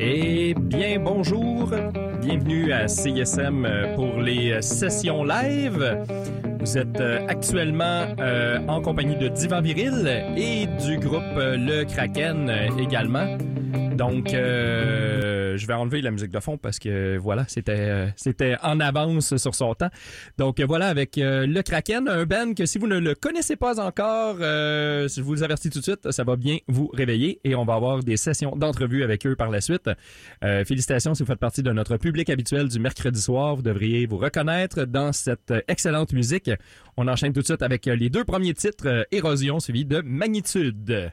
[0.00, 1.70] Eh bien, bonjour.
[2.20, 6.04] Bienvenue à CISM euh, pour les euh, sessions live.
[6.60, 8.06] Vous êtes euh, actuellement
[8.68, 13.36] en compagnie de Divan Viril et du groupe Le Kraken également.
[13.98, 15.07] Donc, euh,
[15.58, 19.36] je vais enlever la musique de fond parce que voilà, c'était euh, c'était en avance
[19.36, 19.90] sur son temps.
[20.38, 23.80] Donc voilà, avec euh, le Kraken, un band que si vous ne le connaissez pas
[23.80, 27.74] encore, je vous avertis tout de suite, ça va bien vous réveiller et on va
[27.74, 29.90] avoir des sessions d'entrevue avec eux par la suite.
[30.40, 33.56] félicitations si vous faites partie de notre public habituel du mercredi soir.
[33.56, 36.50] Vous devriez vous reconnaître dans cette excellente musique.
[36.96, 41.12] On enchaîne tout de suite avec les deux premiers titres, Érosion suivi de Magnitude.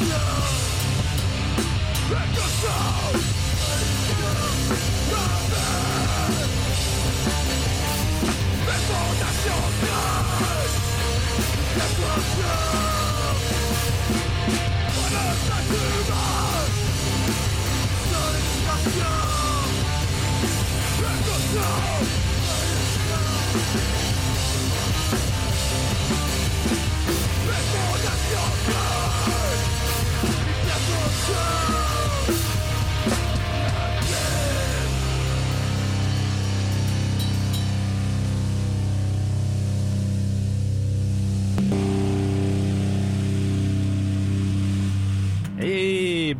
[0.00, 0.38] Yeah.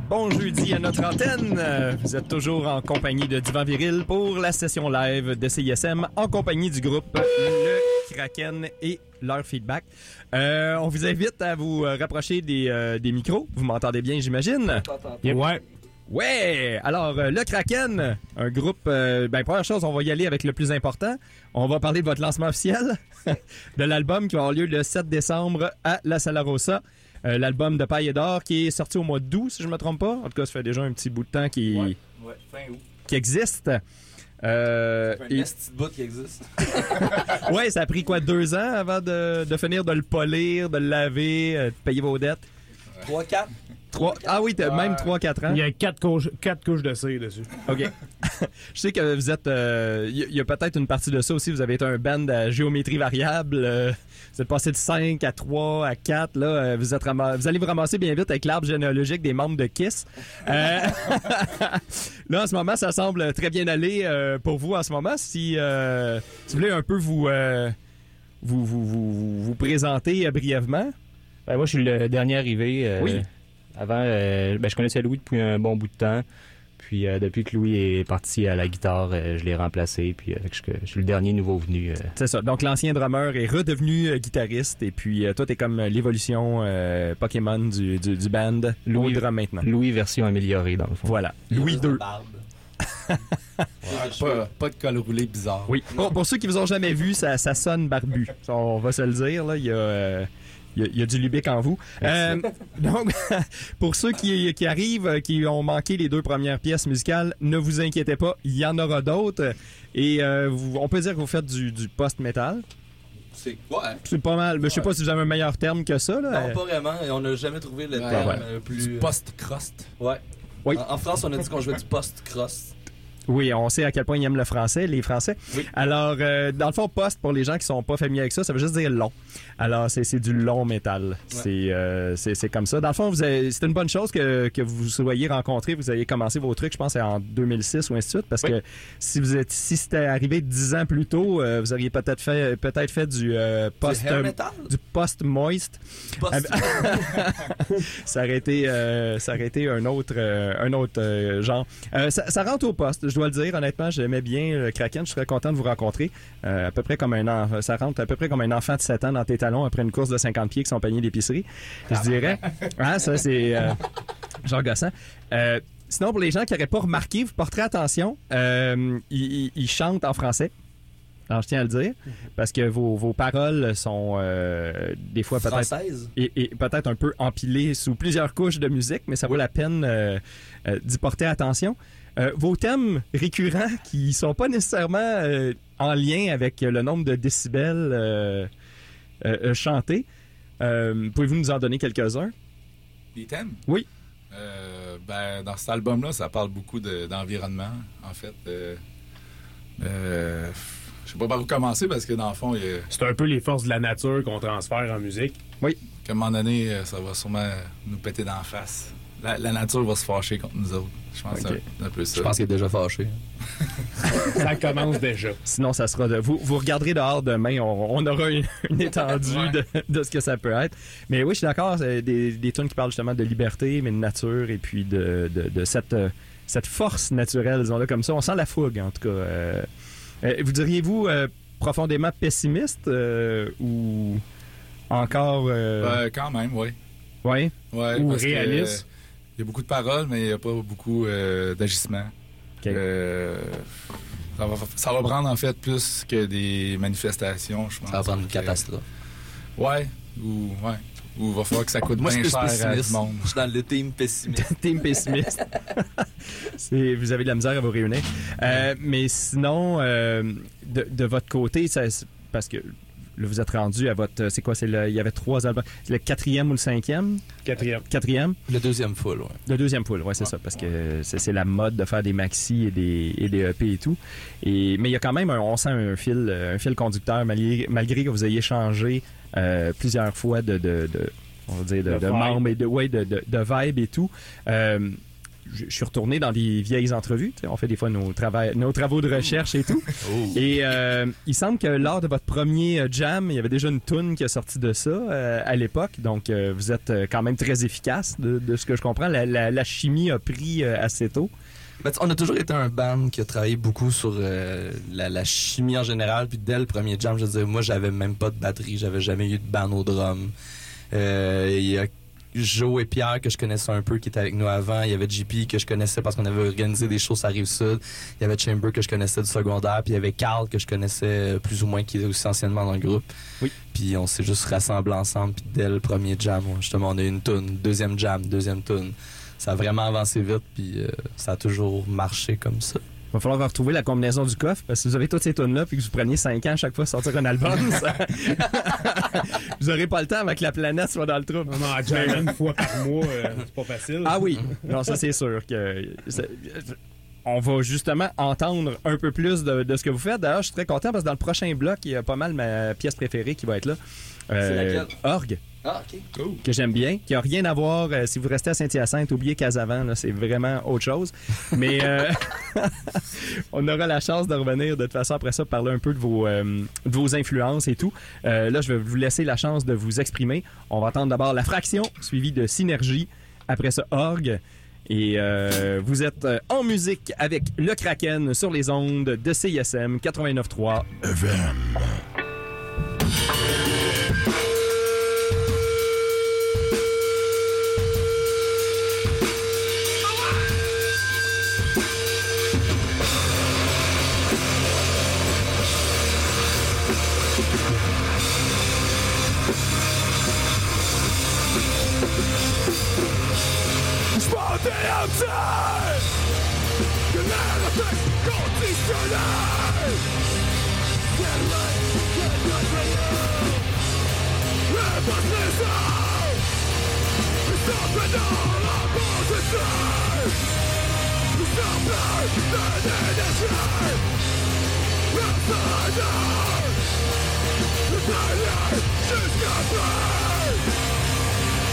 [0.08, 1.60] Bon jeudi à notre antenne.
[2.02, 6.28] Vous êtes toujours en compagnie de Divan Viril pour la session live de CISM en
[6.28, 9.84] compagnie du groupe Le Kraken et leur feedback.
[10.34, 13.46] Euh, on vous invite à vous rapprocher des, euh, des micros.
[13.54, 14.82] Vous m'entendez bien, j'imagine?
[15.24, 15.60] Ouais.
[16.10, 16.80] Ouais!
[16.84, 18.78] Alors, euh, le Kraken, un groupe...
[18.86, 21.16] euh, ben, première chose, on va y aller avec le plus important.
[21.52, 22.96] On va parler de votre lancement officiel
[23.76, 26.82] de l'album qui va avoir lieu le 7 décembre à La Sala Rosa.
[27.24, 29.76] Euh, L'album de Paille et d'Or qui est sorti au mois d'août, si je me
[29.76, 30.12] trompe pas.
[30.16, 31.96] En tout cas, ça fait déjà un petit bout de temps qui, Ouais,
[32.52, 32.78] fin août.
[33.06, 33.70] qui existe.
[34.44, 36.44] Euh, Un et- de bout qui existe.
[37.52, 40.78] ouais, ça a pris quoi, deux ans avant de, de finir de le polir, de
[40.78, 42.38] le laver, euh, de payer vos dettes?
[43.90, 44.20] 3, 4.
[44.22, 45.50] Trois, ah oui, t'as même 3-4 ans.
[45.52, 47.42] Il y a quatre couches, quatre couches de cire dessus.
[47.68, 47.84] OK.
[48.74, 49.46] Je sais que vous êtes.
[49.46, 51.50] euh, Il y a- il y a, peut-être une partie de ça aussi.
[51.50, 53.56] Vous avez été un band à géométrie variable.
[53.64, 53.92] euh,
[54.34, 56.36] vous êtes passé de 5 à 3 à 4.
[56.36, 59.56] Là, euh, vous, êtes vous allez vous ramasser bien vite avec l'arbre généalogique des membres
[59.56, 60.04] de Kiss.
[60.48, 60.78] Euh,
[62.30, 65.14] là, en ce moment, ça semble très bien aller euh, pour vous en ce moment.
[65.16, 67.70] Si, euh, si vous voulez un peu vous, euh,
[68.42, 70.90] vous, vous, vous, vous présenter euh, brièvement.
[71.46, 72.82] Ben, moi, je suis le dernier arrivé.
[72.86, 73.22] euh, Oui.
[73.78, 76.22] Avant, euh, ben, je connaissais Louis depuis un bon bout de temps.
[76.78, 80.14] Puis euh, depuis que Louis est parti à la guitare, euh, je l'ai remplacé.
[80.16, 81.90] Puis euh, je, je suis le dernier nouveau venu.
[81.90, 81.94] euh.
[82.14, 82.40] C'est ça.
[82.40, 84.82] Donc, l'ancien drummer est redevenu euh, guitariste.
[84.82, 88.60] Et puis, euh, toi, t'es comme l'évolution euh, Pokémon du, du, du band.
[88.86, 89.62] Louis Louis- drum maintenant.
[89.66, 91.08] Louis version améliorée, dans le fond.
[91.08, 91.34] Voilà.
[91.50, 91.98] Louis 2.
[94.20, 95.64] Pas, pas de col roulé bizarre.
[95.68, 95.82] Oui.
[95.96, 98.28] Pour, pour ceux qui vous ont jamais vu, ça, ça sonne barbu.
[98.48, 99.56] On va se le dire, là.
[99.56, 100.24] Il y a, euh,
[100.76, 101.78] il y a- il y a du lubic en vous.
[102.02, 102.40] Euh,
[102.78, 103.12] donc,
[103.78, 107.80] pour ceux qui, qui arrivent, qui ont manqué les deux premières pièces musicales, ne vous
[107.80, 109.54] inquiétez pas, il y en aura d'autres.
[109.94, 112.62] Et euh, vous- on peut dire que vous faites du, du post-metal.
[113.32, 113.84] C'est quoi?
[114.04, 114.58] C'est pas mal.
[114.58, 116.20] Mais je sais pas si vous avez un meilleur terme que ça.
[116.20, 116.48] Là.
[116.48, 116.92] Non, pas vraiment.
[117.10, 118.34] On n'a jamais trouvé le Ouais, terme ouais.
[118.42, 118.88] euh, plus.
[118.88, 119.86] Du post-crust.
[120.00, 120.16] Ouais.
[120.64, 120.76] Oui.
[120.76, 122.74] En, en France, on a dit qu'on jouait du post-cross.
[123.28, 125.36] Oui, on sait à quel point ils aiment le français, les Français.
[125.54, 125.66] Oui.
[125.74, 128.42] Alors, euh, dans le fond, post, pour les gens qui sont pas familiers avec ça,
[128.42, 129.12] ça veut juste dire long.
[129.58, 131.16] Alors, c'est c'est du long métal.
[131.26, 132.80] C'est euh, c'est c'est comme ça.
[132.80, 136.38] Dans le fond, c'est une bonne chose que, que vous soyez rencontrés, vous ayez commencé
[136.38, 138.50] vos trucs, je pense, en 2006 ou ainsi de suite, parce Oui.
[138.50, 138.62] que
[138.98, 142.56] si vous êtes si c'était arrivé dix ans plus tôt, euh, vous auriez peut-être fait
[142.56, 144.04] peut-être fait du euh, post
[144.70, 145.80] du post moist.
[146.20, 146.48] Post-
[148.04, 148.66] ça aurait été,
[149.18, 151.66] ça aurait été un autre, un autre genre.
[152.10, 153.54] Ça, ça rentre au poste, je dois le dire.
[153.54, 155.06] Honnêtement, j'aimais bien le Kraken.
[155.06, 156.10] Je serais content de vous rencontrer.
[156.42, 157.60] À peu près comme un enfant.
[157.60, 159.92] Ça rentre à peu près comme un enfant de 7 ans dans tes après une
[159.92, 161.44] course de 50 pieds qui sont paniers d'épicerie.
[161.90, 162.38] Je dirais.
[162.78, 163.72] Ah, ça, c'est euh,
[164.44, 164.90] genre gossant.
[165.32, 168.18] Euh, Sinon, pour les gens qui n'auraient pas remarqué, vous porterez attention.
[168.32, 170.50] Euh, ils, chantent en français.
[171.30, 171.92] Alors, je tiens à le dire,
[172.36, 175.82] parce que vos, vos paroles sont euh, des fois peut-être
[176.16, 179.48] et, et peut-être un peu empilé sous plusieurs couches de musique, mais ça vaut la
[179.48, 180.18] peine euh,
[180.66, 181.76] euh, d'y porter attention.
[182.34, 185.22] Vos thèmes récurrents qui sont pas nécessairement
[185.78, 188.48] en lien avec le nombre de décibels
[189.24, 190.04] euh, euh, chantés,
[190.60, 192.30] euh, pouvez-vous nous en donner quelques-uns?
[193.16, 193.52] Les thèmes?
[193.66, 193.86] Oui.
[194.32, 197.72] Euh, ben, dans cet album-là, ça parle beaucoup de- d'environnement,
[198.04, 198.34] en fait.
[198.46, 198.76] Euh,
[199.82, 200.50] euh,
[201.06, 203.02] je sais pas par où commencer parce que dans le fond, il y a- C'est
[203.04, 205.34] un peu les forces de la nature qu'on transfère en musique.
[206.04, 207.50] qu'à un moment donné, ça va sûrement
[207.86, 208.94] nous péter d'en face.
[209.22, 210.88] La, la nature va se fâcher contre nous autres.
[211.14, 211.60] Je pense que Ok.
[211.78, 212.16] c'est un peu ça.
[212.16, 213.08] Je pense qu'il est déjà fâché.
[214.36, 215.30] Ça commence déjà.
[215.44, 216.38] Sinon, ça sera de vous.
[216.40, 220.36] Vous regarderez dehors demain, on, on aura une, une étendue de, de ce que ça
[220.36, 220.76] peut être.
[221.08, 221.76] Mais oui, je suis d'accord.
[221.78, 225.28] c'est Des, des tunes qui parlent justement de liberté, mais de nature et puis de,
[225.34, 225.96] de, de cette,
[226.46, 228.14] cette force naturelle, disons-le comme ça.
[228.14, 229.08] On sent la fougue, en tout cas.
[229.08, 229.62] Euh,
[230.24, 231.26] euh, vous diriez-vous euh,
[231.58, 234.18] profondément pessimiste euh, ou
[234.90, 235.50] encore.
[236.14, 236.68] quand même, oui.
[237.24, 238.86] Ouais, Ou que, réaliste?
[238.87, 238.87] euh,
[239.38, 242.04] Il y a beaucoup de paroles, mais il n'y a pas beaucoup euh, d'agissement.
[242.58, 242.66] Ok.
[242.66, 243.38] Euh,
[244.36, 247.90] ça, va, ça va prendre en fait plus que des manifestations, je pense.
[247.90, 248.82] Ça va prendre une Que- catastrophe.
[249.56, 249.88] Ouais,
[250.20, 250.74] ou ouais.
[251.20, 252.90] Ou va falloir que ça coûte Moi, je bien suis plus cher à pessimiste.
[252.92, 253.14] monde?
[253.22, 254.54] Je suis dans le team pessimiste.
[254.60, 255.44] Team pessimiste.
[256.72, 258.02] Vous avez de la misère à vous réunir.
[258.42, 260.22] Euh, mais sinon, euh,
[260.64, 261.82] de, de votre côté, ça,
[262.32, 262.58] parce que
[263.26, 264.28] vous êtes rendu à votre.
[264.30, 265.64] C'est quoi c'est le- Il y avait trois albums.
[265.84, 267.18] C'est le quatrième ou le cinquième?
[267.44, 267.80] Quatrième.
[267.88, 269.28] Quatrième Le deuxième full, ouais.
[269.48, 272.12] Le deuxième pool, ouais, c'est ça, parce que c'est c'est la mode de faire des
[272.12, 273.96] maxi et des, et des EP et tout.
[274.42, 276.74] Et, mais il y a quand même, un, on sent un fil, euh, un fil
[276.74, 279.02] conducteur, malgré, malgré que vous ayez changé
[279.36, 281.10] euh, plusieurs fois de, de, de-
[281.48, 282.14] on va dire, de, De de vibe.
[282.14, 284.10] membres et de, ouais, de, de, de vibe et tout.
[284.48, 284.90] Euh,
[285.54, 287.32] je je suis retourné dans des vieilles entrevues.
[287.44, 288.12] On fait des fois nos,
[288.72, 289.82] travaux de recherche et tout.
[290.36, 293.68] Et euh, il semble que lors de votre premier euh, jam, il y avait déjà
[293.68, 295.92] une toune qui est sortie de ça euh, à l'époque.
[295.98, 299.08] Donc, euh, vous êtes quand même très efficace de, de ce que je comprends.
[299.08, 301.30] La, la- la chimie a pris assez tôt.
[301.84, 305.22] Ben, on a toujours été un band qui a travaillé beaucoup sur euh, la, la
[305.24, 306.26] chimie en général.
[306.26, 308.76] Puis dès le premier jam, je veux dire, moi, j'avais même pas de batterie.
[308.78, 310.30] J'avais jamais eu de band au drum.
[310.92, 311.86] Euh, Il y a
[312.42, 314.82] Joe et Pierre que je connaissais un peu qui étaient avec nous avant.
[314.82, 317.80] Il y avait JP que je connaissais parce qu'on avait organisé des choses à Rive-Sud.
[318.18, 319.82] Il y avait Chamber que je connaissais du secondaire.
[319.84, 322.26] Puis il y avait Carl que je connaissais euh, plus ou moins qui est aussi
[322.26, 323.04] anciennement dans le groupe.
[323.42, 323.50] Oui.
[323.74, 325.34] Puis on s'est juste rassemblés ensemble.
[325.34, 327.56] Puis dès le premier jam, justement, on a eu une tune.
[327.62, 328.92] Deuxième jam, deuxième tune.
[329.38, 330.42] Ça a vraiment avancé vite.
[330.54, 332.80] Puis euh, ça a toujours marché comme ça.
[333.08, 335.32] Il va falloir retrouver la combinaison du coffre parce que si vous avez toutes ces
[335.32, 337.94] tunes là puis que vous preniez 5 ans à chaque fois sortir un album, ça-
[339.60, 341.38] vous aurez pas le temps avec la planète soit dans le trou.
[341.44, 344.02] Non, non, à jammer une fois par mois, euh, c'est pas facile.
[344.04, 345.84] Ah oui, non, ça c'est sûr que
[347.24, 350.20] on va justement entendre un peu plus de, de ce que vous faites.
[350.20, 352.16] D'ailleurs, je suis très content parce que dans le prochain bloc, il y a pas
[352.16, 353.74] mal ma pièce préférée qui va être là.
[354.28, 354.86] C'est laquelle?
[355.02, 355.38] Orgue,
[355.70, 355.82] Ah,
[356.16, 356.32] ok.
[356.42, 357.90] que j'aime bien, qui a rien à voir.
[357.92, 361.12] euh, si vous restez à Saint-Hyacinthe, oubliez Casavant, là, c'est vraiment autre chose.
[361.54, 362.10] Mais euh,
[363.52, 365.98] on aura la chance de revenir de toute façon après ça, parler un peu de
[365.98, 367.92] vos, euh, de vos influences et tout.
[368.24, 370.42] Euh, là, je vais vous laisser la chance de vous exprimer.
[370.70, 373.08] On va entendre d'abord la fraction, suivie de synergie.
[373.46, 374.40] Après ça, orgue.
[374.90, 379.98] Et euh, vous êtes euh, en musique avec le Kraken sur les ondes de CISM
[379.98, 380.82] 89.3
[404.98, 406.02] mountain!
[407.14, 409.30] You never affect God destroyer
[411.18, 411.78] Can't light,
[412.14, 413.54] can't light right you.
[414.74, 416.34] Relentless now
[417.52, 418.98] It's up all opposition.
[418.98, 420.36] balls are safe
[421.42, 421.86] It's up
[427.90, 429.34] The daylight just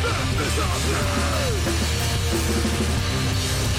[0.00, 0.82] Let me stop
[3.02, 3.07] you!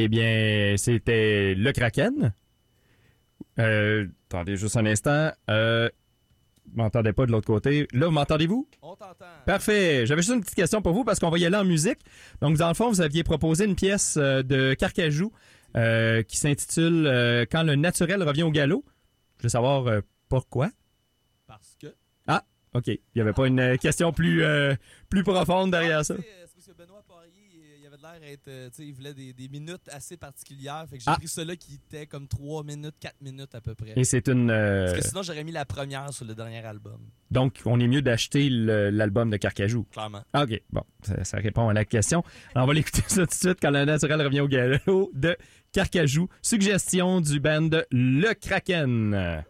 [0.00, 2.32] Eh bien, c'était le Kraken.
[3.58, 5.32] Euh, attendez juste un instant.
[5.50, 5.88] Euh,
[6.72, 7.88] m'entendez pas de l'autre côté.
[7.92, 8.68] Là, vous m'entendez-vous?
[8.80, 9.24] On t'entend.
[9.44, 10.06] Parfait.
[10.06, 11.98] J'avais juste une petite question pour vous parce qu'on va y aller en musique.
[12.40, 15.32] Donc, dans le fond, vous aviez proposé une pièce euh, de Carcajou
[15.76, 17.04] euh, qui s'intitule
[17.50, 18.84] Quand le naturel revient au galop.
[19.38, 20.70] Je veux savoir pourquoi.
[21.48, 21.88] Parce que.
[22.74, 22.86] OK.
[22.86, 24.44] Il n'y avait pas une question plus,
[25.08, 26.14] plus profonde derrière Ah, ça.
[26.14, 29.14] tu sais, C'est parce que Benoît Poirier, il avait l'air euh, tu sais, il voulait
[29.14, 30.86] des, des minutes assez particulières.
[30.88, 31.16] Fait que j'ai Ah.
[31.16, 33.92] pris cela qui était comme 3 minutes, 4 minutes à peu près.
[33.96, 34.50] Et c'est une.
[34.50, 37.00] euh, Parce que sinon, j'aurais mis la première sur le dernier album.
[37.30, 39.84] donc, on est mieux d'acheter l'album de Carcajou.
[39.90, 40.22] Clairement.
[40.32, 40.60] Ah, OK.
[40.70, 42.22] Bon, ça, ça répond à la question.
[42.54, 45.36] Alors, on va l'écouter ça tout de suite quand le naturel revient au galop de
[45.72, 46.28] Carcajou.
[46.42, 49.44] Suggestion du band Le Kraken.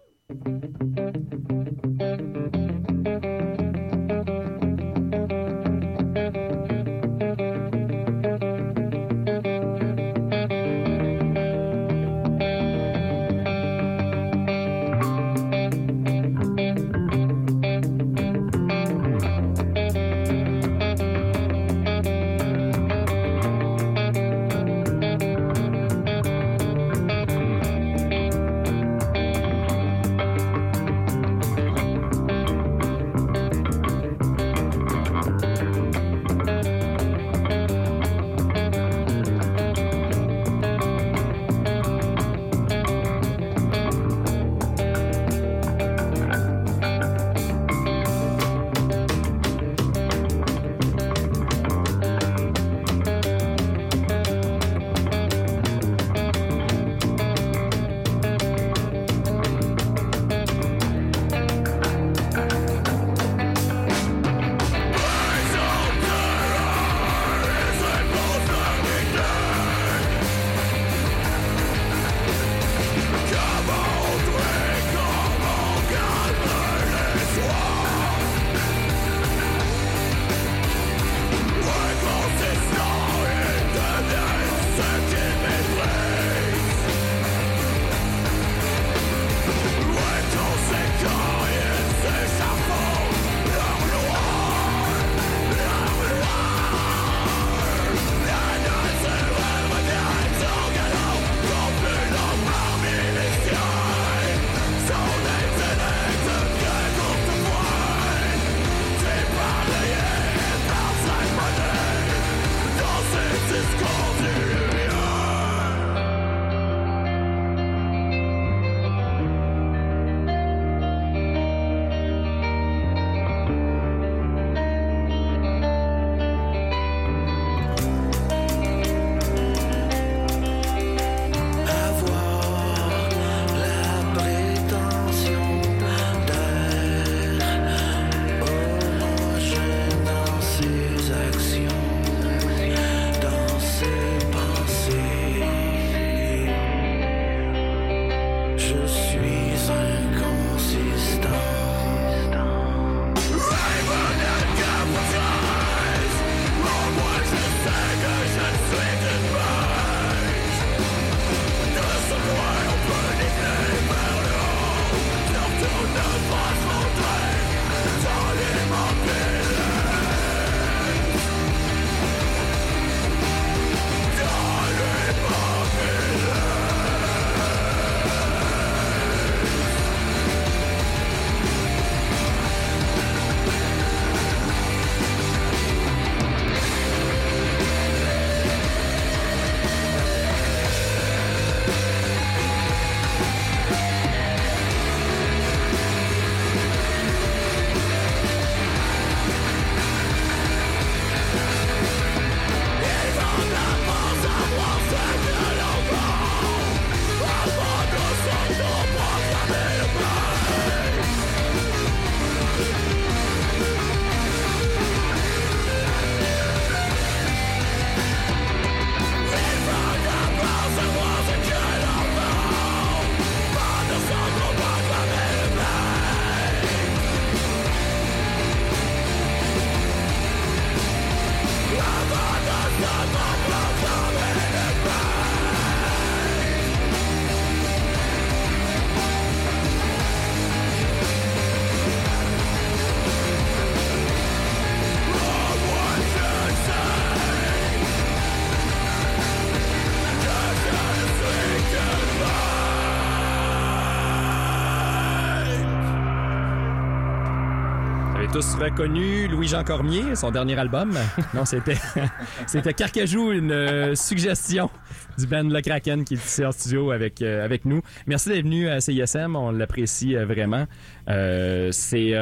[258.39, 260.97] Tous reconnu Louis-Jean Cormier, son dernier album.
[261.35, 261.77] non, c'était
[262.47, 264.71] c'était Carcajou, une euh, suggestion
[265.19, 267.81] du band Le Kraken qui est ici en studio avec, euh, avec nous.
[268.07, 270.67] Merci d'être venu à CISM, on l'apprécie euh, vraiment.
[271.09, 272.15] Euh, c'est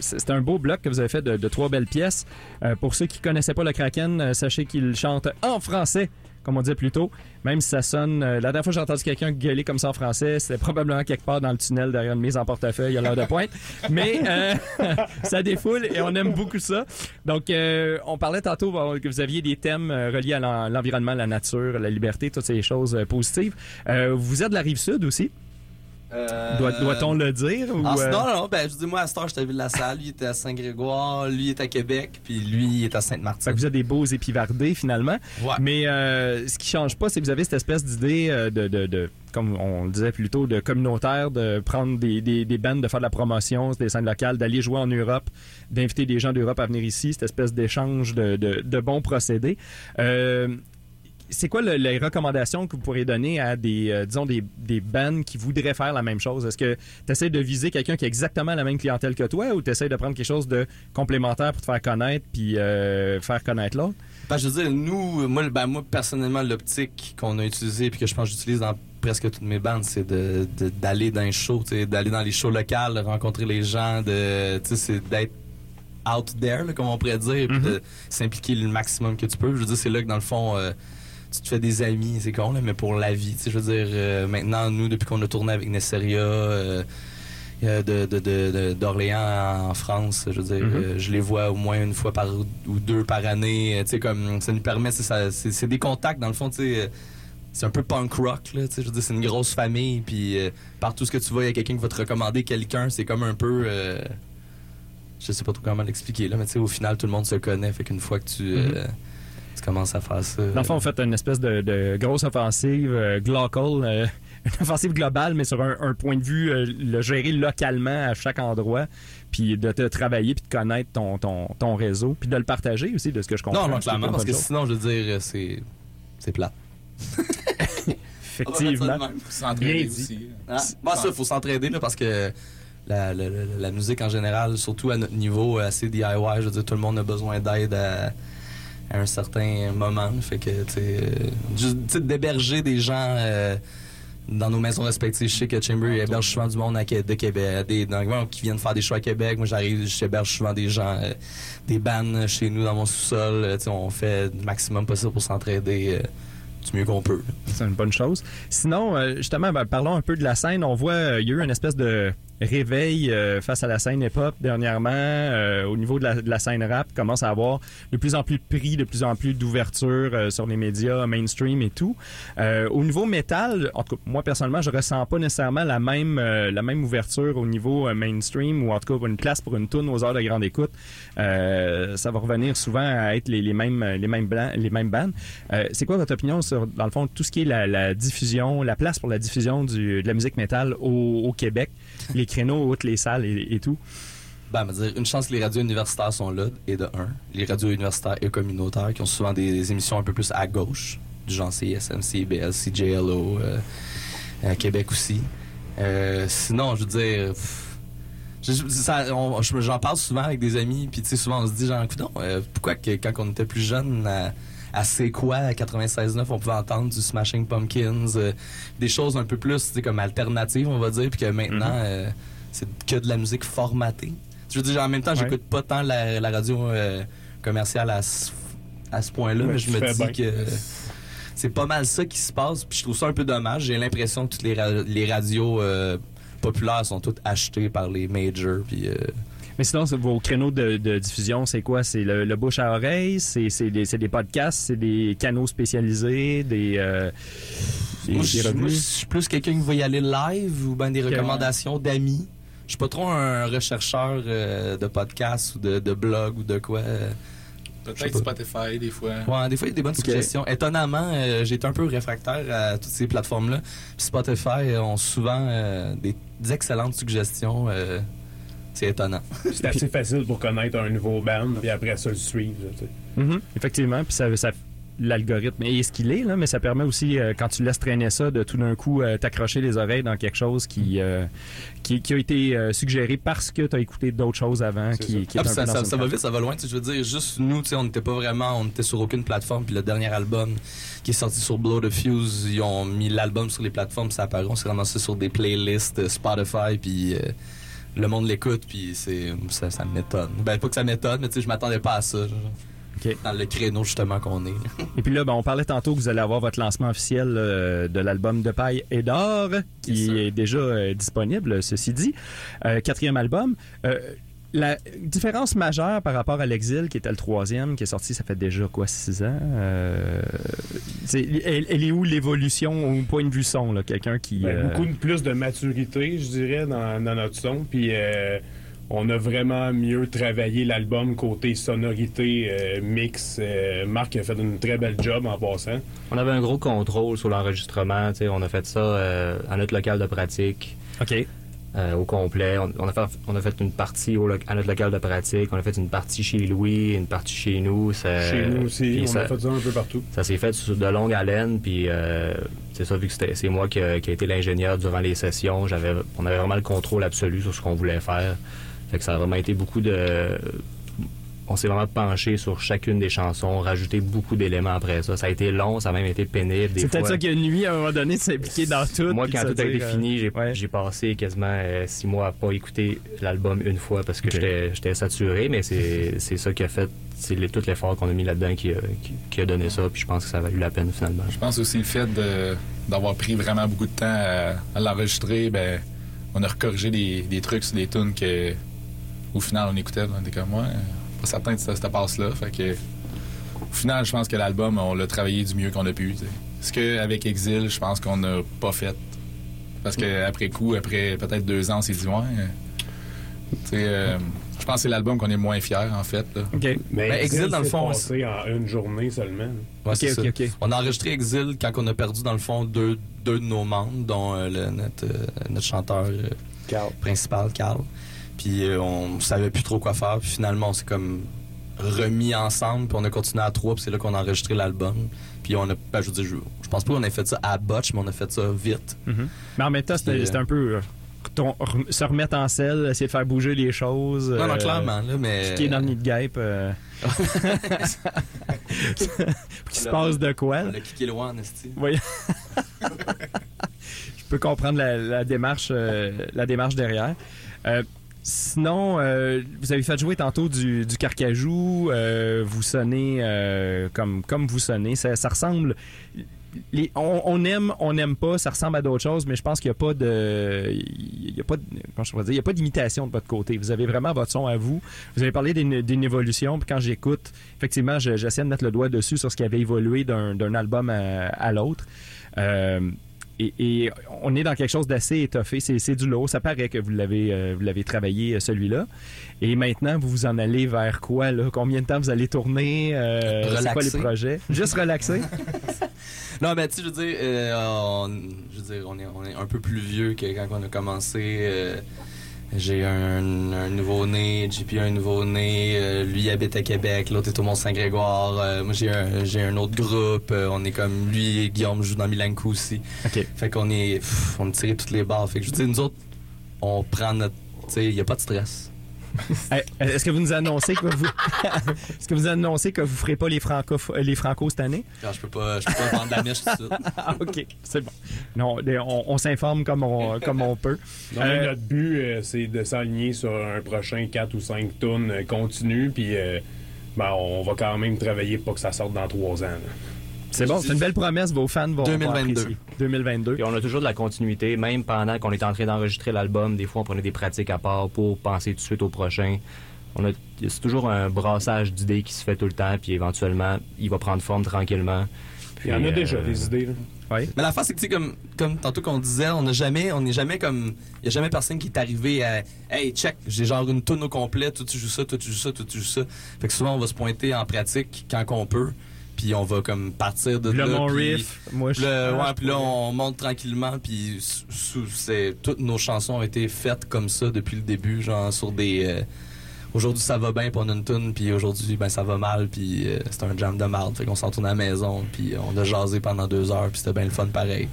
[0.00, 2.24] c'est un beau bloc que vous avez fait de, de trois belles pièces.
[2.80, 6.08] Pour ceux qui connaissaient pas Le Kraken, sachez qu'il chante en français
[6.44, 7.10] comme on disait plus tôt,
[7.44, 8.22] même si ça sonne...
[8.22, 11.02] euh, la dernière fois que j'ai entendu quelqu'un gueuler comme ça en français, c'était probablement
[11.02, 13.50] quelque part dans le tunnel derrière une mise en portefeuille à l'heure de pointe.
[13.90, 14.54] Mais euh,
[15.24, 16.84] ça défoule et on aime beaucoup ça.
[17.24, 21.26] Donc, euh, on parlait tantôt que vous aviez des thèmes reliés à l'en- l'environnement, la
[21.26, 23.54] nature, la liberté, toutes ces choses positives.
[24.12, 25.30] Vous êtes de la rive sud aussi,
[26.14, 27.74] Euh, Doit- doit-on le dire?
[27.74, 30.04] Ou, Ah, euh, non, non, ben, je dis, moi, à Star, j'étais à Ville-la-Salle, lui,
[30.06, 33.52] il était à Saint-Grégoire, lui, il était à Québec, puis lui, il est à Sainte-Martine.
[33.52, 35.16] vous êtes des beaux épivardés finalement.
[35.42, 35.54] Ouais.
[35.60, 38.86] Mais euh, ce qui change pas, c'est que vous avez cette espèce d'idée de, de,
[38.86, 42.76] de- comme on le disait plus tôt, de communautaire, de prendre des, des, des bands,
[42.76, 45.28] de faire de la promotion, des scènes locales, d'aller jouer en Europe,
[45.72, 49.58] d'inviter des gens d'Europe à venir ici, cette espèce d'échange de, de, de bons procédés.
[49.98, 50.46] Euh,
[51.34, 54.80] c'est quoi le- les recommandations que vous pourriez donner à des, euh, disons, des, des
[54.80, 56.46] bands qui voudraient faire la même chose?
[56.46, 56.74] Est-ce que
[57.06, 59.70] tu essaies de viser quelqu'un qui a exactement la même clientèle que toi ou tu
[59.70, 63.76] essaies de prendre quelque chose de complémentaire pour te faire connaître puis euh, faire connaître
[63.76, 63.94] l'autre?
[64.28, 68.06] Ben, je veux dire, nous, moi, ben, moi personnellement, l'optique qu'on a utilisée puis que
[68.06, 70.46] je pense que j'utilise dans presque toutes mes bandes, c'est de,
[70.80, 75.32] d'aller dans les shows, d'aller dans les shows locales, rencontrer les gens, de, c'est d'être
[76.08, 79.52] out there, là, comme on pourrait dire, puis de s'impliquer le maximum que tu peux.
[79.54, 80.72] Je veux dire, c'est là que dans le fond, euh,
[81.34, 83.86] tu te fais des amis, c'est con, là, mais pour la vie, je veux dire,
[83.90, 86.82] euh, maintenant, nous, depuis qu'on a tourné avec Nesseria, euh,
[87.62, 90.26] euh, de, de- de- de- d'Orléans en France.
[90.30, 90.74] Je veux dire, Mhm.
[90.74, 92.26] euh, je les vois au moins une fois par
[92.66, 93.80] ou deux par année.
[93.84, 96.50] Tu sais, comme ça nous permet, c'est, ça- c'est, c'est des contacts dans le fond.
[96.50, 96.90] Tu sais,
[97.52, 98.68] c'est un peu punk rock là.
[98.68, 100.02] Tu sais, je veux dire, c'est une grosse famille.
[100.02, 102.42] Puis euh, partout ce que tu vois, il y a quelqu'un qui va te recommander
[102.44, 102.90] quelqu'un.
[102.90, 103.98] C'est comme un peu, euh,
[105.20, 107.24] je sais pas trop comment l'expliquer là, mais tu sais, au final, tout le monde
[107.24, 107.72] se connaît.
[107.72, 108.84] Fait qu'une fois que tu, euh,
[109.54, 110.44] tu commences à faire ça.
[110.46, 114.06] Dans le fond, vous faites une espèce de, de grosse offensive euh, global, euh,
[114.44, 118.14] une offensive globale, mais sur un, un point de vue, euh, le gérer localement à
[118.14, 118.86] chaque endroit,
[119.30, 122.92] puis de te travailler, puis de connaître ton, ton, ton réseau, puis de le partager
[122.94, 123.62] aussi, de ce que je comprends.
[123.68, 124.40] non, non, clairement, parce que chose.
[124.42, 125.62] sinon, je veux dire, euh, c'est,
[126.18, 126.52] c'est plate.
[128.40, 128.98] Effectivement.
[129.28, 129.88] S'entraider Bien dit.
[130.02, 130.28] aussi.
[130.48, 132.32] Ah, bon, ça, il faut s'entraider là, parce que
[132.86, 136.02] la, la- la- la musique en général, surtout à notre niveau euh, assez DIY,
[136.38, 138.12] je veux dire, tout le monde a besoin d'aide à,
[138.90, 140.10] à un certain moment.
[140.20, 141.00] Fait que, tu sais,
[141.94, 143.56] euh, d'héberger des gens euh,
[144.28, 145.28] dans nos maisons respectives.
[145.28, 148.42] Je sais que Chamber héberge souvent du monde à, de Québec, des, dans- ouais, qui
[148.42, 149.36] viennent faire des choix à Québec.
[149.36, 151.12] Moi, j'arrive, j'héberge souvent des gens, euh,
[151.66, 153.44] des bands chez nous dans mon sous-sol.
[153.44, 156.06] Euh, tu sais, on fait le maximum possible pour s'entraider euh,
[156.72, 157.22] mieux qu'on peut.
[157.46, 158.24] C'est une bonne chose.
[158.48, 160.64] Sinon, euh, justement, ben, parlons un peu de la scène.
[160.64, 163.78] On voit, euh, il y a eu une espèce de réveil euh, face à la
[163.78, 164.90] scène hip-hop dernièrement.
[165.68, 167.60] au niveau de la, de la scène rap, commence à avoir
[167.92, 171.62] de plus en plus de prix, de plus en plus d'ouverture sur les médias mainstream
[171.62, 171.96] et tout.
[172.38, 176.62] Au niveau métal, en tout cas, moi personnellement, je ressens pas nécessairement la même la
[176.62, 180.04] même ouverture au niveau mainstream ou en tout cas une place pour une tune aux
[180.04, 180.70] heures de grande écoute.
[181.16, 185.12] Ça va revenir souvent à être les, mêmes les mêmes les mêmes bandes.
[185.72, 188.62] C'est quoi votre opinion sur dans le fond tout ce qui est la, la diffusion,
[188.62, 191.70] la place pour la diffusion du, de la musique métal au, au Québec,
[192.14, 193.76] les créneaux, outre les salles et, et tout.
[194.52, 197.08] Ben, dire, une chance que les radios universitaires sont là, et de un.
[197.34, 200.46] Les radios universitaires et communautaires qui ont souvent des, des émissions un peu plus à
[200.46, 203.58] gauche, du genre CSM, CBL, CJLO, euh,
[204.44, 205.20] à Québec aussi.
[205.78, 207.32] Euh, sinon, je veux dire,
[209.60, 212.02] j'en parle souvent avec des amis, puis tu sais, souvent on se dit, genre, écoute,
[212.52, 214.32] pourquoi que quand on était plus jeune, à,
[214.74, 218.32] à C'est quoi, à 96.9, on pouvait entendre du Smashing Pumpkins, euh,
[218.80, 222.10] des choses un peu plus, comme alternatives, on va dire, puis que maintenant, euh,
[222.52, 224.12] c'est que de la musique formatée.
[224.50, 225.16] Je veux dire, en même temps, Ouais.
[225.18, 227.02] j'écoute pas tant la, la radio euh,
[227.42, 228.30] commerciale à ce,
[228.92, 230.12] à ce point-là, Ouais, mais je me dis bien.
[230.12, 230.44] que
[231.34, 233.62] c'est pas mal ça qui se passe, puis je trouve ça un peu dommage.
[233.64, 235.60] J'ai l'impression que toutes les, ra- les radios
[236.40, 238.88] populaires sont toutes achetées par les majors, puis
[239.58, 241.82] Mais sinon, c'est- vos créneaux de, de diffusion, c'est quoi?
[241.84, 243.20] C'est le, le bouche à oreille?
[243.20, 244.58] C'est c'est des, c'est des podcasts?
[244.58, 246.42] C'est des canaux spécialisés?
[246.42, 247.10] Des, euh,
[248.06, 248.70] des- moi, des je moi, revues?
[248.70, 252.26] je suis plus quelqu'un qui va y aller live ou ben des recommandations d'amis.
[252.66, 256.58] Je suis pas trop un rechercheur euh, de podcasts ou de, de blogs ou de
[256.58, 256.80] quoi.
[256.80, 257.10] euh.
[257.84, 258.16] Peut-être.
[258.16, 259.10] Spotify, des fois.
[259.28, 260.46] Ouais, des fois, il y a des bonnes suggestions.
[260.46, 263.58] Étonnamment, euh, j'ai été un peu réfractaire à toutes ces plateformes-là.
[263.60, 267.66] Puis Spotify euh, ont souvent euh, des, des excellentes suggestions.
[267.68, 268.00] euh,
[268.74, 269.20] c'est étonnant.
[269.52, 272.56] C'est assez facile pour connaître un nouveau band, puis après ça, le suivre.
[272.78, 272.88] sais.
[273.16, 274.04] Mhm, effectivement.
[274.04, 274.50] Puis ça, ça
[275.00, 278.10] l'algorithme est ce qu'il est, là, mais ça permet aussi, euh, quand tu laisses traîner
[278.10, 281.24] ça, de tout d'un coup euh, t'accrocher les oreilles dans quelque chose qui, euh,
[281.82, 284.92] qui, qui a été euh, suggéré parce que tu as écouté d'autres choses avant.
[284.92, 286.54] Qui, qui est Ah, ça, ça, ça va vite, ça va loin.
[286.60, 289.24] Je veux dire, juste nous, tu sais, on n'était pas vraiment, on était sur aucune
[289.24, 289.64] plateforme.
[289.64, 290.54] Puis le dernier album
[291.02, 294.22] qui est sorti sur Blow the Fuse, ils ont mis l'album sur les plateformes, ça
[294.24, 294.46] apparaît.
[294.48, 297.18] On s'est ramassé sur des playlists Spotify, puis euh,
[297.96, 300.30] le monde l'écoute, puis c'est ça, ça m'étonne.
[300.44, 302.26] Ben pas que ça m'étonne, mais tu sais, je m'attendais pas à ça.
[302.26, 302.50] genre.
[303.22, 304.54] Dans le créneau justement qu'on est.
[304.96, 307.88] Et puis là, ben, on parlait tantôt que vous allez avoir votre lancement officiel euh,
[307.88, 309.50] de l'album de paille et d'or,
[309.82, 312.14] qui est déjà euh, disponible, ceci dit.
[312.64, 313.56] Euh, quatrième album.
[314.56, 318.22] La différence majeure par rapport à l'Exil, qui était le troisième, qui est sorti, ça
[318.22, 319.36] fait déjà quoi, six ans?
[319.42, 320.22] Euh,
[321.12, 323.72] elle, elle est où l'évolution au point de vue son?
[323.72, 323.82] là?
[323.82, 324.38] Quelqu'un qui...
[324.38, 327.64] Ben, euh, Beaucoup de plus de maturité, je dirais, dans, dans notre son.
[327.68, 328.38] Puis euh,
[328.90, 333.38] on a vraiment mieux travaillé l'album côté sonorité, euh, mix.
[333.40, 335.80] Euh, Marc a fait une très belle job en passant.
[336.12, 338.12] On avait un gros contrôle sur l'enregistrement.
[338.30, 341.26] On a fait ça euh, à notre local de pratique OK.
[341.76, 342.56] Euh, au complet.
[342.58, 345.48] On, on a fait, on a fait une partie au à notre local de pratique.
[345.52, 347.92] On a fait une partie chez Louis, une partie chez nous.
[347.92, 350.02] ça- Chez nous aussi, on ça, a fait ça un peu partout.
[350.12, 351.60] ça s'est fait sur de longue haleine.
[351.60, 352.34] Puis euh,
[352.72, 355.66] c'est ça, vu que c'est moi qui, a- qui a été l'ingénieur durant les sessions,
[355.66, 358.36] j'avais, on avait vraiment le contrôle absolu sur ce qu'on voulait faire.
[358.90, 360.38] Fait que ça a vraiment été beaucoup de.
[361.46, 365.14] On s'est vraiment penché sur chacune des chansons, rajouté beaucoup d'éléments après ça.
[365.18, 366.72] Ça a été long, ça a même été pénible.
[366.72, 369.12] des C'est peut-être ça qui a nuit à un moment donné de s'impliquer dans tout.
[369.12, 370.68] Moi, quand tout a été euh, fini, j'ai ouais.
[370.68, 375.50] passé quasiment euh, six mois à pas écouter l'album une fois parce que j'étais saturé,
[375.50, 378.54] mais c'est c'est ça qui a fait, c'est les- tout l'effort qu'on a mis là-dedans
[378.54, 380.70] qui, a- qui, qui a donné ça, puis je pense que ça a valu la
[380.70, 381.24] peine finalement.
[381.28, 382.08] Je pense aussi le fait
[382.88, 385.78] d'avoir pris vraiment beaucoup de temps à, à l'enregistrer, ben,
[386.34, 388.54] on a recorrigé des, des trucs sur des tunes que,
[389.34, 390.64] au final, on écoutait, on était comme moi,
[391.24, 392.30] pas certain de cette, cette passe-là.
[392.32, 392.72] Fait que,
[393.62, 396.14] au final, je pense que l'album, on l'a travaillé du mieux qu'on a pu.
[396.60, 398.94] Ce qu'avec Exil, je pense qu'on n'a pas fait.
[399.82, 402.14] Parce qu'après coup, après peut-être deux ans, on s'est dit, ouais.
[402.14, 402.46] euh,
[403.74, 404.18] euh,
[404.58, 406.24] je pense que c'est l'album qu'on est moins fier, en fait.
[406.34, 406.42] là.
[406.54, 406.78] OK.
[406.90, 409.48] Mais Ben, Exil, dans le fond, passé en une journée seulement.
[409.84, 410.14] Ouais, c'est.
[410.60, 413.64] On a enregistré Exil quand on a perdu, dans le fond, deux, deux de nos
[413.64, 416.28] membres, dont euh, le- notre, euh, notre chanteur euh,
[416.68, 416.90] Carl.
[417.00, 417.78] principal, Carl.
[418.38, 420.18] Puis euh, on savait plus trop quoi faire.
[420.20, 421.22] Puis finalement, on s'est comme
[421.78, 422.88] remis ensemble.
[422.88, 423.74] Puis on a continué à trois.
[423.74, 425.08] Puis c'est là qu'on a enregistré l'album.
[425.42, 427.38] Puis on a, ben, je veux dire, je, je pense pas qu'on ait fait ça
[427.42, 428.96] à botch, mais on a fait ça vite.
[429.06, 429.28] Mhm.
[429.58, 430.80] Mais en même temps, c'était euh, un peu euh,
[431.34, 431.54] ton-
[431.90, 434.30] se remettre en selle, essayer de faire bouger les choses.
[434.30, 435.54] Non, non, clairement, là, mais...
[435.56, 436.36] Qui est dans le nid de guêpe.
[436.38, 436.72] euh,
[438.96, 439.06] qu'il
[439.78, 440.62] se passe de quoi?
[440.66, 441.70] On a kické loin, en esti.
[441.76, 441.98] Oui.
[444.16, 447.14] Je peux comprendre la, la démarche, euh, la démarche derrière.
[447.66, 447.82] Euh,
[448.24, 451.90] sinon, euh, vous avez fait jouer tantôt du, du carcajou.
[451.92, 454.96] euh, vous sonnez euh, comme, comme vous sonnez.
[454.96, 455.76] Ça, ça ressemble.
[456.72, 458.38] les- on, on aime, on n'aime pas.
[458.38, 461.40] Ça ressemble à d'autres choses, mais je pense qu'il n'y a pas de, il y
[461.40, 463.58] a pas, de- dire, il y a pas d'imitation de votre côté.
[463.58, 464.80] Vous avez vraiment votre son à vous.
[465.16, 466.58] Vous avez parlé d'une évolution.
[466.58, 469.60] Puis quand j'écoute, effectivement, je- j'essaie de mettre le doigt dessus sur ce qui avait
[469.60, 471.84] évolué d'un d'un album à, à l'autre.
[473.40, 473.90] Et, et
[474.22, 475.58] on est dans quelque chose d'assez étoffé.
[475.60, 476.26] C'est du lot.
[476.28, 478.86] Ça paraît que vous l'avez euh, vous l'avez travaillé, euh, celui-là.
[479.42, 481.32] Et maintenant, vous vous en allez vers quoi?
[481.32, 481.50] Là?
[481.52, 482.94] Combien de temps vous allez tourner?
[482.94, 484.40] Euh, c'est quoi les projets?
[484.50, 485.20] Juste relaxer?
[486.42, 488.08] Non, mais tu sais, je veux dire, euh, on,
[488.52, 490.68] je veux dire on, est, on est un peu plus vieux que quand on a
[490.68, 491.48] commencé.
[492.56, 497.38] J'ai un, un nouveau-né, JP a un nouveau-né, euh, lui habite à Québec, l'autre est
[497.38, 498.38] au Mont-Saint-Grégoire.
[498.38, 501.82] euh, moi j'ai un, j'ai un autre groupe, euh, on est comme lui et Guillaume
[501.82, 502.80] joue dans Milanco aussi.
[503.04, 503.26] OK.
[503.36, 505.28] Fait qu'on est, pff, on est tiré toutes les barres.
[505.28, 505.96] Fait que je veux dire, nous autres,
[506.62, 507.34] on prend notre,
[507.66, 508.70] tu sais, il y a pas de stress.
[509.52, 511.06] Eh, Est-ce que vous nous annoncez que vous
[511.98, 514.84] Est-ce que vous annoncez que vous ferez pas les franco les franco cette année?
[515.00, 516.72] Quand je peux pas, je peux pas vendre la mèche tout de suite.
[516.96, 517.90] Ah OK, c'est bon.
[518.36, 520.78] Non, on, on s'informe comme on comme on peut.
[521.14, 525.10] Non, Euh, notre but, euh, c'est de s'aligner sur un prochain 4 ou 5 tonnes
[525.10, 526.40] euh, continu, puis euh,
[526.96, 529.46] ben, on va quand même travailler pour que ça sorte dans 3 ans.
[529.46, 529.58] là.
[530.34, 532.40] C'est bon, c'est une belle promesse, vos fans vont, vont 2022.
[532.40, 532.56] apprécier.
[532.78, 533.34] 2022.
[533.34, 536.56] Puis on a toujours de la continuité, même pendant qu'on est en train d'enregistrer l'album.
[536.56, 539.38] Des fois, on prenait des pratiques à part pour penser tout de suite au prochain.
[539.96, 540.10] On a,
[540.48, 543.98] c'est toujours un brassage d'idées qui se fait tout le temps, puis éventuellement, il va
[543.98, 545.06] prendre forme tranquillement.
[545.64, 546.66] Il y en a Puis, déjà euh, des idées.
[546.66, 546.72] là.
[547.10, 547.28] Oui.
[547.36, 549.92] Mais la face, c'est que, tu sais, comme, comme tantôt qu'on disait, on n'a jamais,
[549.92, 553.16] on n'est jamais comme, il y a jamais personne qui est arrivé à, hey, check,
[553.26, 555.64] j'ai genre une tonne au complet, toi tu joues ça, toi tu joues ça, toi
[555.68, 556.02] tu joues ça.
[556.40, 558.72] Fait que souvent, on va se pointer en pratique quand qu'on peut,
[559.16, 560.66] puis on va comme partir de Le là.
[560.78, 565.60] mon puis- riff, moi je ah, ouais, puis là, on monte tranquillement, puis c'est toutes
[565.60, 569.02] nos chansons ont été faites comme ça depuis le début, genre sur des, euh,
[569.72, 572.48] aujourd'hui ça va bien, puis on a une tune, puis aujourd'hui ben ça va mal,
[572.48, 573.96] puis euh, c'est un jam de marde.
[573.96, 576.78] Fait qu'on s'en tourne à la maison, puis on a jasé pendant deux heures, puis
[576.78, 577.68] c'était bien le fun pareil.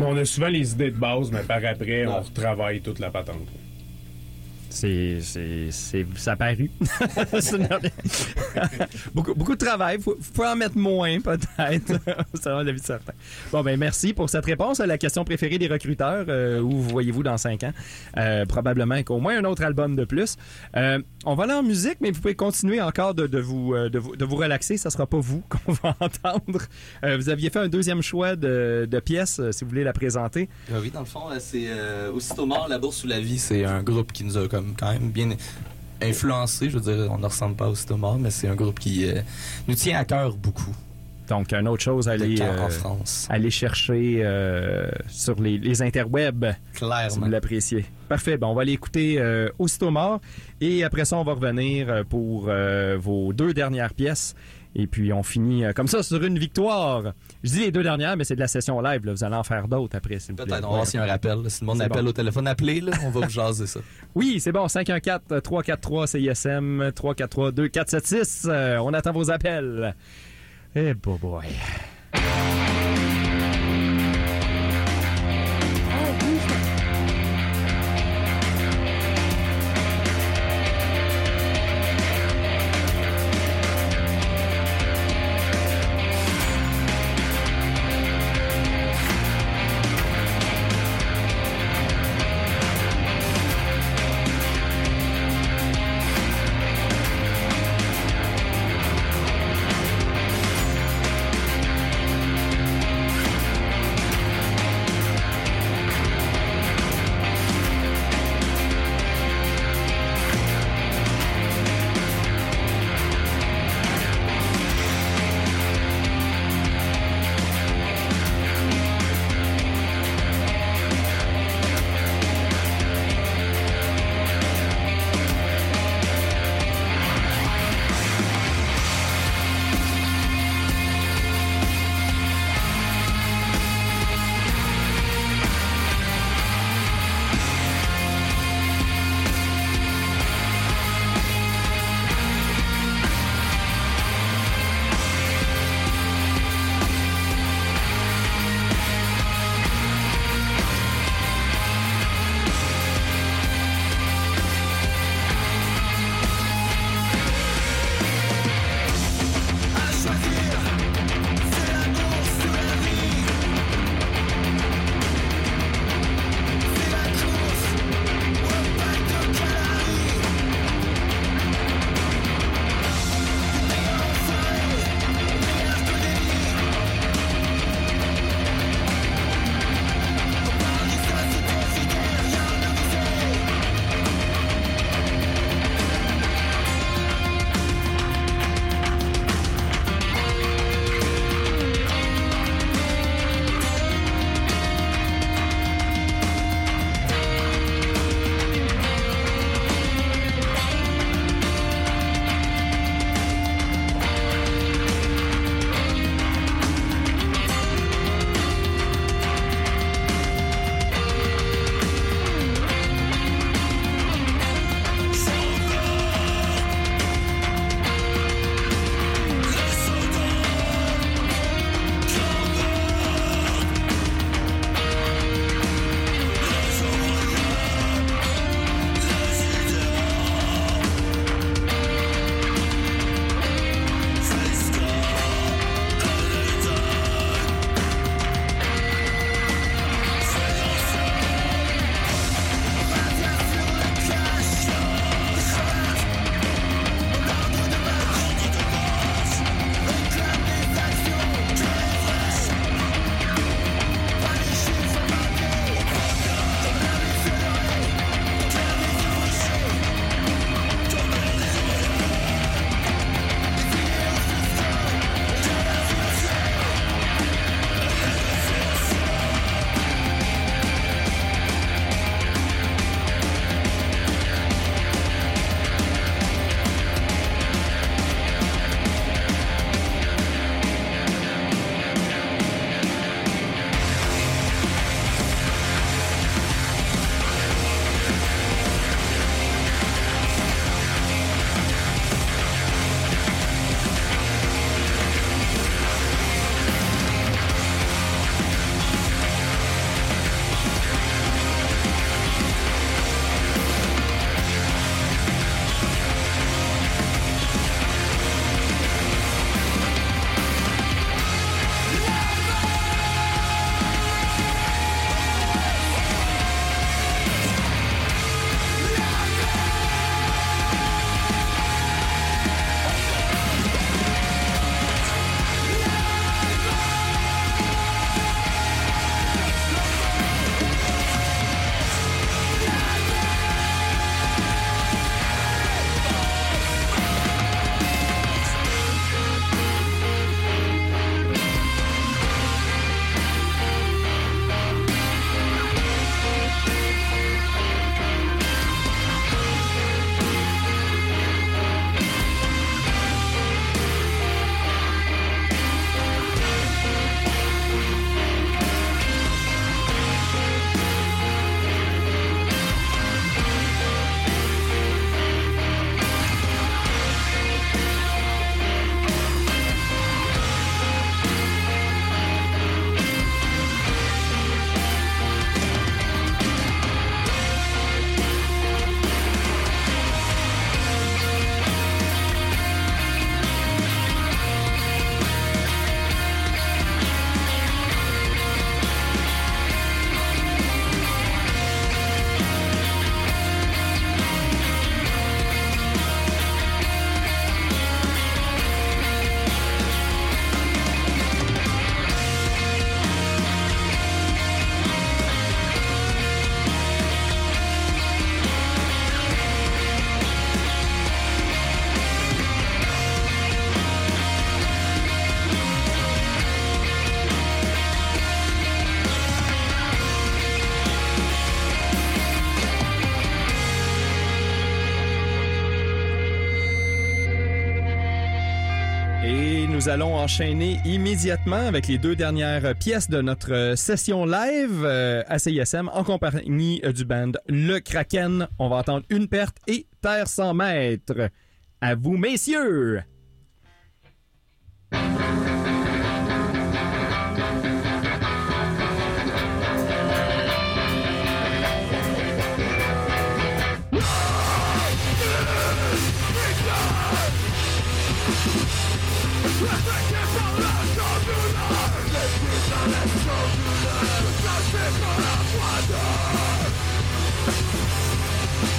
[0.00, 3.46] On a souvent les idées de base, mais par après, on retravaille toute la patente.
[4.74, 5.18] C'est,
[5.70, 6.68] c'est, ça paru.
[9.14, 10.00] Beaucoup, beaucoup de travail.
[10.00, 11.92] Faut, faut en mettre moins, peut-être.
[12.34, 13.12] C'est vraiment l'avis de certains.
[13.52, 16.26] Bon, ben, merci pour cette réponse à la question préférée des recruteurs.
[16.28, 17.72] euh, où vous voyez-vous dans cinq ans?
[18.16, 20.36] Euh, probablement qu'au moins un autre album de plus.
[20.76, 23.88] Euh, on va aller en musique, mais vous pouvez continuer encore de, de vous, euh,
[23.88, 24.76] de, vous, de vous relaxer.
[24.76, 26.60] Ça sera pas vous qu'on va entendre.
[27.02, 30.48] Vous aviez fait un deuxième choix de, de pièce, si vous voulez la présenter.
[30.72, 31.68] Ah oui, dans le fond, c'est
[32.12, 34.92] Aussitôt mort, La bourse ou la vie, c'est un groupe qui nous a comme quand
[34.92, 35.30] même bien
[36.02, 36.70] influencé.
[36.70, 39.20] Je veux dire, on ne ressemble pas Aussitôt mort, mais c'est un groupe qui euh,
[39.68, 40.74] nous tient à cœur beaucoup.
[41.28, 42.68] Donc, une autre chose aller, euh,
[43.30, 46.52] aller chercher euh, sur les, les interwebs.
[46.74, 47.26] si vous Clairement.
[47.28, 47.86] l'appréciez.
[48.10, 48.36] Parfait.
[48.36, 50.20] Ben, on va aller écouter euh, Aussitôt mort.
[50.60, 52.50] Et après ça, on va revenir euh, pour
[52.98, 54.34] vos deux dernières pièces.
[54.76, 57.12] Et puis, on finit euh, comme ça sur une victoire.
[57.44, 59.04] Je dis les deux dernières, mais c'est de la session live.
[59.06, 59.12] là.
[59.12, 60.46] Vous allez en faire d'autres après, s'il vous plaît.
[60.46, 61.42] Peut-être, on va voir s'il y a un rappel.
[61.42, 61.48] là.
[61.48, 62.10] Si le monde appelle bon.
[62.10, 63.80] au téléphone, appelez, là, on va vous jaser ça.
[64.16, 64.66] Oui, c'est bon.
[64.66, 68.48] 514-343 CISM 343-2476.
[68.48, 69.94] Euh, on attend vos appels.
[70.74, 71.44] Eh, boy, boy.
[429.84, 435.38] Nous allons enchaîner immédiatement avec les deux dernières pièces de notre session live euh, à
[435.38, 438.48] CISM en compagnie euh, du band Le Kraken.
[438.58, 441.28] On va entendre Une perte et Terre sans mètres.
[441.82, 443.02] À vous, messieurs!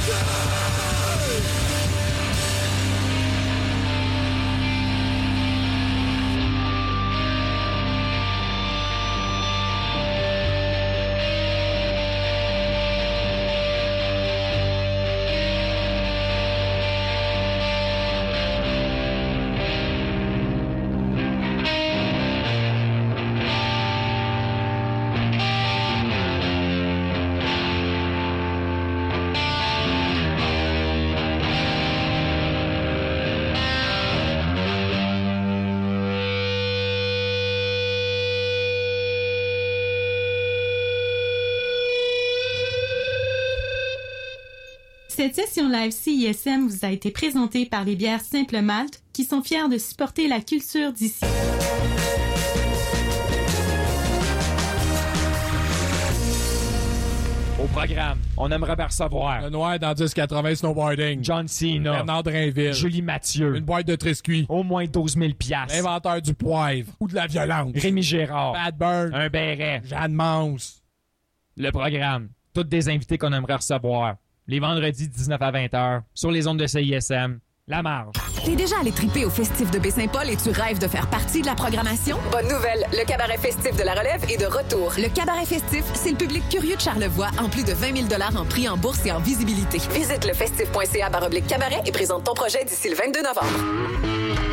[0.06, 0.63] Yeah!
[45.24, 49.42] Cette session live CISM vous a été présentée par les bières Simple Malte qui sont
[49.42, 51.24] fiers de supporter la culture d'ici.
[57.58, 61.24] Au programme, on aimerait bien recevoir Le noir dans 1080 snowboarding.
[61.24, 62.74] John Cena, Bernard Drainville.
[62.74, 64.46] Julie Mathieu, Une boîte de triscuits.
[64.50, 65.74] au moins 12 000 piastres.
[65.74, 66.92] L'inventeur du poivre.
[67.00, 67.72] Ou de la violence.
[67.76, 69.14] Rémi Gérard, Bad Burn.
[69.14, 69.84] un béret.
[69.86, 70.84] Jeanne Mance.
[71.56, 74.16] Le programme, toutes des invités qu'on aimerait recevoir.
[74.48, 77.40] Les vendredis 19 à 20 h sur les ondes de CISM.
[77.66, 78.16] La marge.
[78.44, 81.46] T'es déjà allé triper au festif de Baie-Saint-Paul et tu rêves de faire partie de
[81.46, 82.18] la programmation?
[82.30, 82.86] Bonne nouvelle!
[82.92, 84.92] Le cabaret festif de la relève est de retour.
[84.98, 88.44] Le cabaret festif, c'est le public curieux de Charlevoix en plus de 20 000 en
[88.44, 89.78] prix en bourse et en visibilité.
[89.94, 94.53] Visite le festif.ca baroblique cabaret et présente ton projet d'ici le 22 novembre.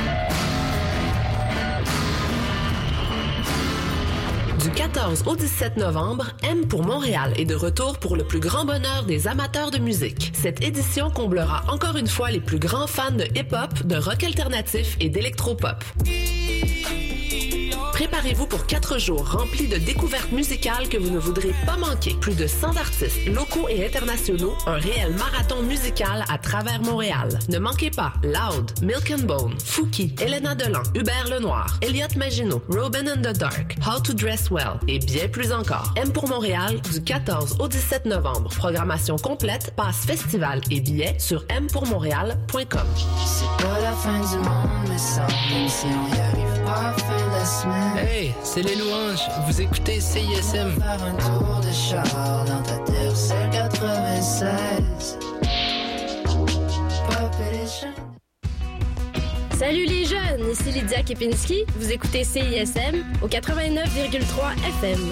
[5.01, 9.03] 14 au 17 novembre, M pour Montréal est de retour pour le plus grand bonheur
[9.07, 10.31] des amateurs de musique.
[10.35, 14.97] Cette édition comblera encore une fois les plus grands fans de hip-hop, de rock alternatif
[14.99, 15.83] et d'électropop.
[18.11, 22.13] Préparez-vous pour quatre jours remplis de découvertes musicales que vous ne voudrez pas manquer.
[22.19, 27.39] Plus de 100 artistes locaux et internationaux, un réel marathon musical à travers Montréal.
[27.47, 33.07] Ne manquez pas Loud, Milk and Bone, Fouki, Elena Delan, Hubert Lenoir, Elliot Maginot, Robin
[33.07, 35.93] in the Dark, How to Dress Well et bien plus encore.
[35.95, 38.49] M pour Montréal du 14 au 17 novembre.
[38.57, 42.87] Programmation complète, passe festival et billets sur mpourmontréal.com.
[43.25, 45.25] C'est pas la fin du monde, mais ça,
[47.97, 49.27] Hey, c'est les louanges.
[49.47, 50.79] Vous écoutez CISM.
[50.79, 55.17] Faire un tour de char dans ta terre, c'est 96.
[57.07, 57.89] Pop Edition.
[59.57, 61.65] Salut les jeunes, ici Lydia Kepinski.
[61.77, 65.11] Vous écoutez CISM au 89,3 FM.